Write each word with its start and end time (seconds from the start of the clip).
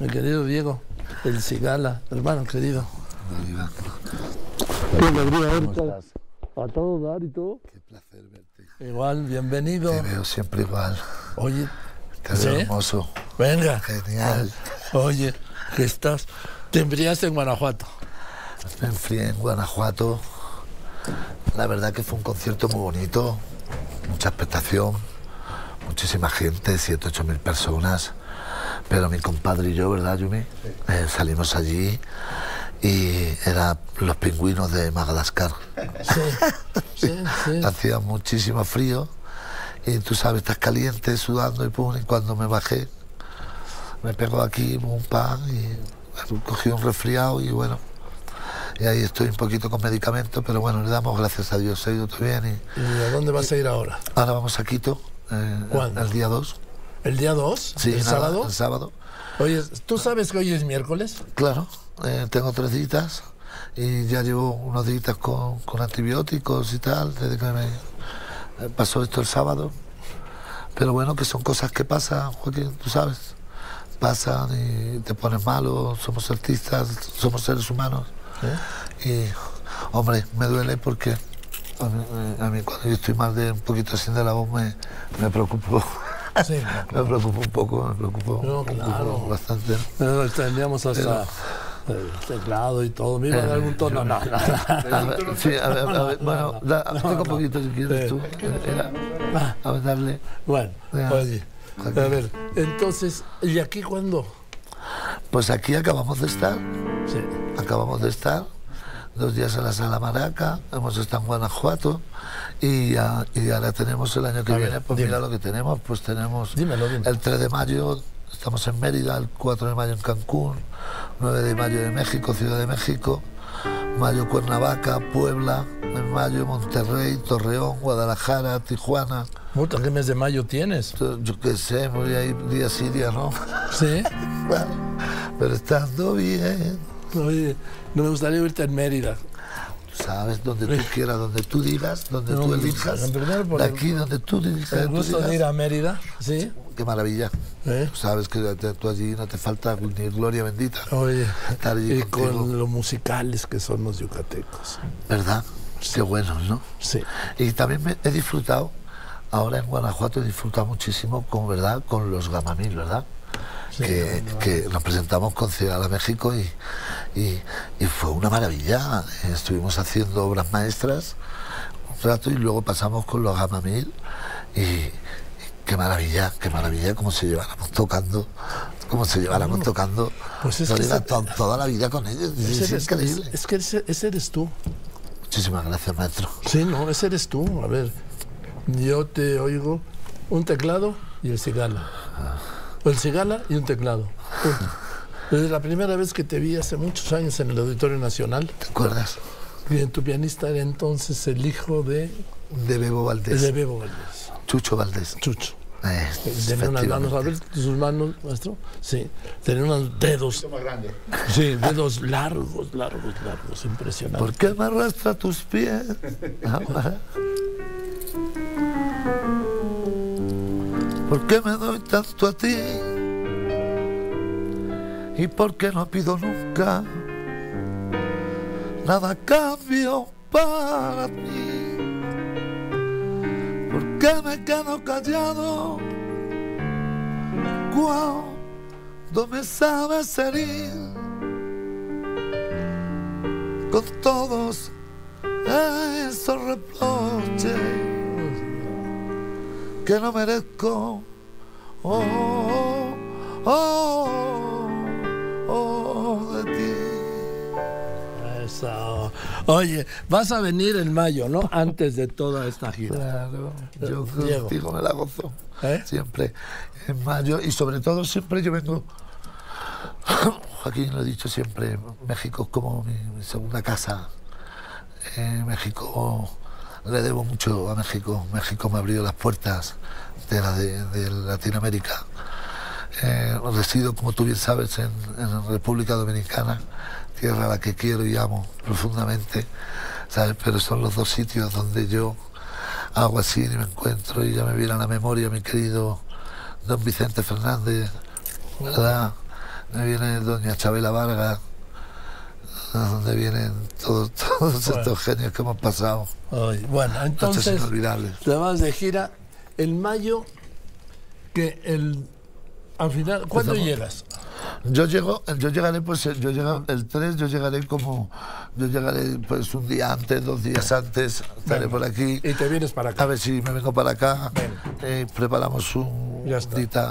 mi 0.00 0.08
querido 0.08 0.44
Diego, 0.44 0.82
el 1.24 1.42
Cigala, 1.42 2.02
hermano 2.10 2.44
querido. 2.44 2.84
¿Cómo 4.98 5.72
estás? 5.72 6.04
A 6.56 6.66
todo 6.72 7.10
dar 7.10 7.22
y 7.22 7.28
todo. 7.28 7.60
Qué 7.72 7.80
placer 7.80 8.22
verte. 8.32 8.66
Igual, 8.84 9.24
bienvenido. 9.24 9.90
Te 9.92 10.02
veo 10.02 10.24
siempre 10.24 10.62
igual. 10.62 10.98
Oye, 11.36 11.68
Te 12.22 12.32
veo 12.32 12.42
¿Sí? 12.54 12.60
hermoso. 12.62 13.08
venga. 13.38 13.80
Genial. 13.80 14.52
Oye, 14.92 15.34
que 15.76 15.84
estás. 15.84 16.26
Te 16.70 16.80
enfriaste 16.80 17.26
en 17.26 17.34
Guanajuato. 17.34 17.86
Me 18.80 18.88
enfrié 18.88 19.28
en 19.28 19.36
Guanajuato. 19.36 20.18
La 21.56 21.66
verdad 21.66 21.92
que 21.92 22.02
fue 22.02 22.16
un 22.18 22.22
concierto 22.24 22.68
muy 22.68 22.80
bonito. 22.80 23.38
Mucha 24.08 24.28
expectación. 24.30 24.94
Muchísima 25.86 26.30
gente, 26.30 26.78
7, 26.78 27.08
8 27.08 27.24
mil 27.24 27.38
personas. 27.38 28.12
Pero 28.90 29.08
mi 29.08 29.18
compadre 29.20 29.70
y 29.70 29.74
yo, 29.74 29.88
¿verdad, 29.88 30.18
Yumi? 30.18 30.38
Eh, 30.88 31.06
salimos 31.08 31.54
allí 31.56 31.98
y 32.82 33.28
eran 33.46 33.78
los 34.00 34.16
pingüinos 34.16 34.72
de 34.72 34.90
Madagascar. 34.90 35.52
Sí, 36.02 36.20
sí, 36.96 37.14
sí. 37.44 37.60
Hacía 37.64 38.00
muchísimo 38.00 38.64
frío 38.64 39.08
y 39.86 39.98
tú 40.00 40.14
sabes, 40.14 40.42
estás 40.42 40.58
caliente, 40.58 41.16
sudando 41.16 41.64
y 41.64 41.68
pum, 41.70 41.96
y 41.96 42.02
cuando 42.02 42.34
me 42.36 42.46
bajé 42.46 42.88
me 44.02 44.12
pegó 44.12 44.42
aquí 44.42 44.78
un 44.82 45.02
pan 45.04 45.40
y 45.48 46.36
cogí 46.46 46.70
un 46.70 46.82
resfriado 46.82 47.40
y 47.40 47.50
bueno, 47.50 47.78
y 48.80 48.86
ahí 48.86 49.02
estoy 49.02 49.28
un 49.28 49.36
poquito 49.36 49.70
con 49.70 49.80
medicamentos, 49.82 50.42
pero 50.46 50.60
bueno, 50.60 50.82
le 50.82 50.90
damos 50.90 51.18
gracias 51.18 51.52
a 51.52 51.58
Dios, 51.58 51.80
se 51.80 51.90
ha 51.90 51.92
ido 51.92 52.08
todo 52.08 52.24
bien 52.24 52.60
y 52.76 52.80
¿Y 52.80 53.02
a 53.02 53.10
dónde 53.12 53.30
vas 53.30 53.52
a 53.52 53.56
ir 53.56 53.66
ahora? 53.68 54.00
ahora 54.16 54.32
vamos 54.32 54.58
a 54.58 54.64
Quito, 54.64 55.00
eh, 55.30 55.60
¿Cuándo? 55.70 56.00
el 56.00 56.10
día 56.10 56.26
2. 56.28 56.60
¿El 57.04 57.16
día 57.16 57.32
2? 57.34 57.74
Sí, 57.76 57.92
¿El 57.92 57.98
nada, 57.98 58.10
sábado? 58.10 58.44
El 58.46 58.52
sábado, 58.52 58.92
Oye, 59.38 59.62
¿tú 59.86 59.96
sabes 59.96 60.32
que 60.32 60.38
hoy 60.38 60.52
es 60.52 60.64
miércoles? 60.64 61.16
claro, 61.34 61.66
eh, 62.04 62.26
tengo 62.30 62.52
tres 62.52 62.72
días 62.72 63.22
y 63.74 64.06
ya 64.06 64.22
llevo 64.22 64.52
unos 64.52 64.84
días 64.86 65.02
con, 65.18 65.58
con 65.60 65.80
antibióticos 65.80 66.74
y 66.74 66.78
tal, 66.78 67.14
desde 67.14 67.38
que 67.38 67.46
me 67.46 67.64
eh, 67.64 68.68
pasó 68.76 69.02
esto 69.02 69.20
el 69.20 69.26
sábado. 69.26 69.70
Pero 70.74 70.92
bueno, 70.92 71.16
que 71.16 71.24
son 71.24 71.42
cosas 71.42 71.72
que 71.72 71.84
pasan, 71.84 72.32
Joaquín, 72.32 72.70
tú 72.82 72.90
sabes. 72.90 73.34
Pasan 73.98 74.48
y 74.52 74.98
te 75.00 75.14
pones 75.14 75.44
malo, 75.44 75.96
somos 76.02 76.30
artistas, 76.30 76.88
somos 77.16 77.42
seres 77.42 77.68
humanos. 77.70 78.06
Y, 79.04 79.24
hombre, 79.92 80.24
me 80.38 80.46
duele 80.46 80.76
porque 80.78 81.12
a 81.12 81.84
mí, 81.84 82.02
eh, 82.12 82.36
a 82.40 82.50
mí 82.50 82.62
cuando 82.62 82.88
yo 82.88 82.94
estoy 82.94 83.14
mal 83.14 83.34
de 83.34 83.52
un 83.52 83.60
poquito 83.60 83.94
así 83.94 84.10
de 84.12 84.22
la 84.24 84.32
voz 84.32 84.48
me, 84.50 84.74
me 85.18 85.30
preocupo. 85.30 85.82
Sí. 86.46 86.60
me 86.92 87.02
preocupo 87.04 87.40
un 87.40 87.50
poco, 87.50 87.84
me 87.88 87.94
preocupo, 87.94 88.40
No, 88.44 88.64
poco, 88.64 88.74
claro. 88.74 89.26
bastante. 89.28 89.76
No, 89.98 90.28
Tendríamos 90.28 90.84
hasta 90.86 91.24
el 91.88 92.10
teclado 92.28 92.84
y 92.84 92.90
todo. 92.90 93.18
¿Me 93.18 93.28
iba 93.28 93.38
a 93.38 93.46
dar 93.46 93.52
algún 93.52 93.76
tono? 93.76 94.04
No, 94.04 94.18
no. 94.24 94.36
A 94.36 95.04
ver, 95.04 95.36
sí, 95.36 95.50
a 95.60 95.68
ver, 95.68 95.88
a 95.88 96.02
ver, 96.04 96.18
bueno, 96.18 96.60
da, 96.62 96.84
tengo 96.84 97.10
un 97.10 97.22
poquito 97.24 97.60
si 97.60 97.68
quieres 97.70 98.08
tú. 98.08 98.20
Era- 98.66 98.90
Ah, 99.34 99.54
a 99.64 99.70
ver, 99.72 99.82
darle. 99.82 100.20
Bueno, 100.46 100.70
oye, 100.92 101.42
a 101.84 101.90
ver, 102.08 102.30
entonces, 102.56 103.24
¿y 103.42 103.58
aquí 103.58 103.82
cuándo? 103.82 104.26
Pues 105.30 105.50
aquí 105.50 105.74
acabamos 105.74 106.20
de 106.20 106.26
estar, 106.26 106.54
Sí. 107.06 107.18
acabamos 107.58 108.00
de 108.02 108.08
estar, 108.08 108.44
dos 109.14 109.34
días 109.34 109.54
en 109.56 109.64
la 109.64 109.72
Sala 109.72 110.00
Maraca, 110.00 110.60
hemos 110.72 110.96
estado 110.96 111.22
en 111.22 111.26
Guanajuato 111.28 112.00
y, 112.60 112.96
ah, 112.96 113.24
y 113.34 113.50
ahora 113.50 113.72
tenemos 113.72 114.14
el 114.16 114.26
año 114.26 114.44
que 114.44 114.52
A 114.52 114.56
ver, 114.56 114.66
viene, 114.68 114.80
pues 114.80 114.96
dime. 114.96 115.08
mira 115.08 115.20
lo 115.20 115.30
que 115.30 115.38
tenemos, 115.38 115.80
pues 115.80 116.00
tenemos 116.02 116.54
Dímelo, 116.54 116.86
el 116.86 117.18
3 117.18 117.38
de 117.40 117.48
mayo, 117.48 118.02
estamos 118.32 118.66
en 118.68 118.78
Mérida, 118.80 119.16
el 119.16 119.28
4 119.28 119.68
de 119.68 119.74
mayo 119.74 119.92
en 119.92 119.98
Cancún, 120.00 120.56
9 121.20 121.42
de 121.42 121.54
mayo 121.54 121.80
en 121.80 121.94
México, 121.94 122.34
Ciudad 122.34 122.58
de 122.58 122.66
México, 122.66 123.22
mayo 123.98 124.28
Cuernavaca, 124.28 125.00
Puebla, 125.12 125.64
en 125.82 126.12
mayo 126.12 126.46
Monterrey, 126.46 127.16
Torreón, 127.26 127.80
Guadalajara, 127.80 128.60
Tijuana, 128.60 129.26
Puta, 129.54 129.82
¿Qué 129.82 129.90
mes 129.90 130.06
de 130.06 130.14
mayo 130.14 130.44
tienes? 130.46 130.94
yo 131.22 131.40
qué 131.40 131.56
sé, 131.56 131.88
voy 131.88 132.14
a 132.14 132.24
ir 132.24 132.36
día 132.48 132.68
sí, 132.68 132.88
día 132.90 133.10
no, 133.10 133.30
Sí. 133.72 134.02
Bueno, 134.46 134.66
pero 135.38 135.54
estando 135.54 136.12
bien. 136.14 136.78
Oye, 137.16 137.56
no 137.94 138.04
me 138.04 138.10
gustaría 138.10 138.38
irte 138.40 138.62
en 138.62 138.74
Mérida. 138.74 139.16
Sabes, 140.10 140.42
donde 140.44 140.66
tú 140.76 140.82
quieras, 140.92 141.16
donde 141.18 141.42
tú 141.42 141.62
digas, 141.62 142.06
donde 142.10 142.32
No, 142.32 142.40
tú 142.46 142.54
elijas. 142.54 143.00
primer 143.10 143.46
por 143.46 143.60
de 143.60 143.66
aquí, 143.68 143.90
donde 143.92 144.18
tú 144.18 144.40
digas. 144.40 144.72
El 144.72 144.88
gusto 144.88 145.20
de 145.20 145.34
ir 145.34 145.44
a 145.44 145.52
Mérida, 145.52 146.00
¿sí? 146.18 146.50
Qué 146.76 146.84
maravilla. 146.84 147.30
¿Eh? 147.66 147.88
Tú 147.92 147.96
sabes 147.96 148.28
que 148.28 148.40
tú 148.78 148.88
allí 148.88 149.12
no 149.16 149.26
te 149.26 149.38
falta 149.38 149.76
ni 149.76 150.08
gloria 150.08 150.42
bendita. 150.44 150.80
Oye, 150.92 151.26
Estar 151.50 151.76
allí 151.76 151.92
y 151.92 152.02
contigo. 152.02 152.32
con 152.38 152.58
lo 152.58 152.66
musicales 152.66 153.46
que 153.46 153.60
son 153.60 153.84
los 153.84 153.98
yucatecos. 153.98 154.78
¿Verdad? 155.08 155.44
Qué 155.94 156.02
buenos, 156.02 156.42
¿no? 156.48 156.60
Sí. 156.78 157.00
Y 157.38 157.52
también 157.52 157.82
me 157.84 157.96
he 158.02 158.10
disfrutado, 158.10 158.70
ahora 159.30 159.58
en 159.58 159.66
Guanajuato 159.66 160.20
he 160.20 160.24
disfrutado 160.24 160.66
muchísimo 160.66 161.24
con, 161.30 161.46
¿verdad? 161.48 161.82
Con 161.86 162.10
los 162.10 162.28
Gamamil, 162.30 162.74
¿verdad? 162.76 163.04
Que, 163.76 164.22
que 164.40 164.68
nos 164.70 164.82
presentamos 164.82 165.32
con 165.34 165.50
Ciudad 165.50 165.80
de 165.80 165.88
México 165.88 166.34
y, 166.34 166.48
y, 167.18 167.40
y 167.78 167.86
fue 167.86 168.10
una 168.10 168.28
maravilla. 168.30 169.04
Estuvimos 169.32 169.78
haciendo 169.78 170.24
obras 170.26 170.52
maestras 170.52 171.16
un 171.94 172.02
rato 172.10 172.30
y 172.30 172.34
luego 172.34 172.62
pasamos 172.62 173.04
con 173.04 173.22
los 173.22 173.36
Gamamil 173.38 173.92
y, 174.54 174.60
y 174.60 174.92
qué 175.66 175.76
maravilla, 175.76 176.32
qué 176.40 176.50
maravilla 176.50 176.94
cómo 176.94 177.10
se 177.10 177.26
lleváramos 177.26 177.70
tocando, 177.70 178.26
cómo 178.88 179.04
se 179.04 179.20
lleváramos 179.20 179.60
tocando 179.62 180.10
Pues 180.42 180.60
es 180.62 180.70
que 180.70 180.82
ese- 180.82 181.00
to- 181.02 181.24
toda 181.36 181.56
la 181.56 181.66
vida 181.66 181.88
con 181.90 182.06
ellos. 182.06 182.32
Es, 182.38 182.70
increíble. 182.72 183.30
es- 183.32 183.46
que 183.46 183.56
ese, 183.56 183.84
ese 183.86 184.08
eres 184.08 184.30
tú. 184.30 184.48
Muchísimas 185.22 185.64
gracias, 185.64 185.96
maestro. 185.96 186.28
Sí, 186.46 186.64
no, 186.64 186.88
ese 186.90 187.06
eres 187.06 187.28
tú. 187.28 187.62
A 187.62 187.68
ver, 187.68 187.92
yo 188.66 189.06
te 189.06 189.38
oigo 189.38 189.80
un 190.28 190.44
teclado 190.44 190.96
y 191.22 191.30
el 191.30 191.38
cigala. 191.38 191.88
El 192.84 192.96
cigala 192.98 193.42
y 193.48 193.54
un 193.56 193.64
teclado. 193.64 194.08
Punto. 194.42 194.64
Desde 195.30 195.48
la 195.48 195.60
primera 195.60 195.94
vez 195.96 196.12
que 196.12 196.24
te 196.24 196.40
vi 196.40 196.56
hace 196.56 196.76
muchos 196.76 197.12
años 197.12 197.38
en 197.40 197.50
el 197.50 197.58
Auditorio 197.58 197.98
Nacional, 197.98 198.50
¿Te 198.58 198.66
acuerdas? 198.66 199.18
y 199.68 199.86
tu 199.86 200.02
pianista 200.02 200.48
era 200.48 200.58
entonces 200.60 201.26
el 201.28 201.46
hijo 201.46 201.82
de, 201.84 202.10
De 202.66 202.78
Bebo 202.78 203.04
Valdés. 203.04 203.40
de 203.42 203.52
Bebo 203.52 203.78
Valdés, 203.78 204.32
Chucho 204.46 204.76
Valdés. 204.76 205.16
Chucho. 205.20 205.54
Eh, 205.82 206.06
Tenía 206.46 206.68
unas 206.68 206.86
manos, 206.88 207.12
a 207.14 207.20
ver 207.20 207.34
sus 207.54 207.74
manos, 207.76 208.14
maestro. 208.22 208.58
Sí, 208.82 209.08
tenía 209.42 209.64
unos 209.64 209.98
dedos. 209.98 210.44
Sí, 211.32 211.54
dedos 211.56 212.02
largos, 212.02 212.74
largos, 212.74 213.14
largos, 213.24 213.64
impresionantes. 213.64 214.20
¿Por 214.20 214.34
qué 214.34 214.52
me 214.52 214.64
arrastra 214.66 215.14
tus 215.14 215.38
pies? 215.42 215.84
¿Por 221.10 221.26
qué 221.26 221.40
me 221.44 221.50
doy 221.56 221.80
tanto 221.80 222.28
a 222.28 222.32
ti? 222.32 222.56
¿Y 225.16 225.26
por 225.26 225.56
qué 225.56 225.72
no 225.72 225.84
pido 225.84 226.16
nunca 226.16 226.84
nada 228.86 229.16
cambio 229.16 230.06
para 230.30 231.08
ti? 231.08 231.76
¿Por 233.72 233.98
qué 233.98 234.22
me 234.24 234.44
quedo 234.44 234.84
callado 234.84 235.78
cuando 237.74 239.26
me 239.26 239.42
sabes 239.42 240.16
herir? 240.16 240.90
con 243.70 243.84
todos 244.02 244.72
esos 245.46 246.42
reproches 246.44 247.79
que 249.90 249.98
no 249.98 250.12
merezco. 250.12 251.02
Oh, 251.82 252.94
oh, 253.44 254.68
oh, 255.48 256.32
de 256.36 256.44
ti. 256.44 256.72
Eso. 258.44 259.10
Oye, 259.46 259.84
vas 260.08 260.30
a 260.30 260.40
venir 260.40 260.76
en 260.76 260.92
mayo, 260.92 261.28
¿no? 261.28 261.48
Antes 261.50 261.96
de 261.96 262.06
toda 262.06 262.46
esta 262.46 262.70
gira. 262.70 262.94
Claro, 262.94 263.52
yo 263.80 264.04
Diego. 264.04 264.40
contigo 264.42 264.72
me 264.72 264.80
la 264.80 264.92
gozo. 264.92 265.32
¿Eh? 265.62 265.82
Siempre 265.84 266.34
en 266.86 267.02
mayo 267.02 267.40
y 267.40 267.50
sobre 267.50 267.80
todo 267.80 268.04
siempre 268.04 268.42
yo 268.42 268.52
vengo. 268.52 268.84
Joaquín 270.62 270.94
lo 270.94 271.00
he 271.00 271.04
dicho 271.04 271.28
siempre, 271.28 271.80
México 272.06 272.44
es 272.44 272.48
como 272.50 272.84
mi, 272.84 272.94
mi 273.16 273.24
segunda 273.24 273.60
casa. 273.60 274.08
Eh, 275.16 275.42
México 275.44 276.30
le 276.84 277.02
debo 277.02 277.24
mucho 277.24 277.70
a 277.70 277.74
México. 277.74 278.26
México 278.32 278.68
me 278.70 278.78
abrió 278.78 279.02
las 279.02 279.14
puertas 279.14 279.74
de, 280.28 280.40
la 280.40 280.52
de, 280.52 281.10
Latinoamérica. 281.10 282.04
Eh, 283.02 283.38
resido, 283.54 283.94
como 283.94 284.12
tú 284.12 284.24
bien 284.24 284.36
sabes, 284.36 284.78
en, 284.78 284.90
en 285.18 285.48
República 285.48 285.94
Dominicana, 285.94 286.60
tierra 287.18 287.46
a 287.46 287.48
la 287.48 287.60
que 287.60 287.74
quiero 287.74 288.04
y 288.04 288.16
amo 288.16 288.46
profundamente, 288.64 289.46
¿sabes? 290.08 290.36
Pero 290.42 290.58
son 290.58 290.82
los 290.82 290.94
dos 290.94 291.08
sitios 291.08 291.52
donde 291.52 291.86
yo 291.88 292.16
hago 292.94 293.18
así 293.18 293.44
y 293.44 293.48
me 293.48 293.64
encuentro 293.64 294.24
y 294.24 294.34
ya 294.34 294.44
me 294.44 294.54
viene 294.54 294.72
a 294.72 294.76
la 294.76 294.86
memoria 294.86 295.30
mi 295.30 295.40
querido 295.40 296.00
don 296.66 296.82
Vicente 296.84 297.22
Fernández, 297.22 297.90
¿verdad? 298.58 299.12
me 299.72 299.86
viene 299.86 300.20
doña 300.20 300.56
Chabela 300.56 300.90
Vargas, 300.90 301.38
donde 302.78 303.16
vienen 303.16 303.52
todos, 303.82 304.10
todos 304.38 304.64
Bueno. 304.66 304.80
estos 304.80 304.98
genios 305.00 305.32
que 305.32 305.42
hemos 305.42 305.56
pasado. 305.58 306.06
Ay, 306.30 306.64
bueno, 306.70 306.94
entonces 307.04 307.60
te 308.24 308.34
vas 308.36 308.60
de 308.60 308.72
gira 308.72 309.10
en 309.58 309.80
mayo, 309.80 310.24
que 311.34 311.60
el 311.64 312.06
al 312.78 312.90
final, 312.90 313.26
¿cuándo 313.28 313.54
llegas? 313.54 314.06
Yo 314.64 314.86
llego, 314.86 315.22
yo 315.38 315.50
llegaré 315.50 315.82
pues 315.82 316.02
yo 316.04 316.30
llego 316.30 316.64
el 316.66 316.86
3, 316.86 317.16
yo 317.16 317.26
llegaré 317.26 317.66
como 317.66 318.10
yo 318.56 318.66
llegaré 318.68 319.18
pues 319.28 319.54
un 319.54 319.68
día 319.68 319.92
antes, 319.92 320.24
dos 320.24 320.42
días 320.42 320.72
antes, 320.72 321.22
estaré 321.38 321.68
por 321.68 321.84
aquí. 321.84 322.20
Y 322.22 322.32
te 322.32 322.48
vienes 322.48 322.72
para 322.72 322.90
acá. 322.90 323.02
A 323.02 323.06
ver 323.06 323.18
si 323.18 323.42
me 323.42 323.52
vengo 323.52 323.70
para 323.74 323.90
acá. 323.90 324.32
Eh, 324.82 325.06
preparamos 325.14 325.76
un 325.76 326.24
Ya 326.26 326.38
está. 326.38 326.56
dita 326.56 326.88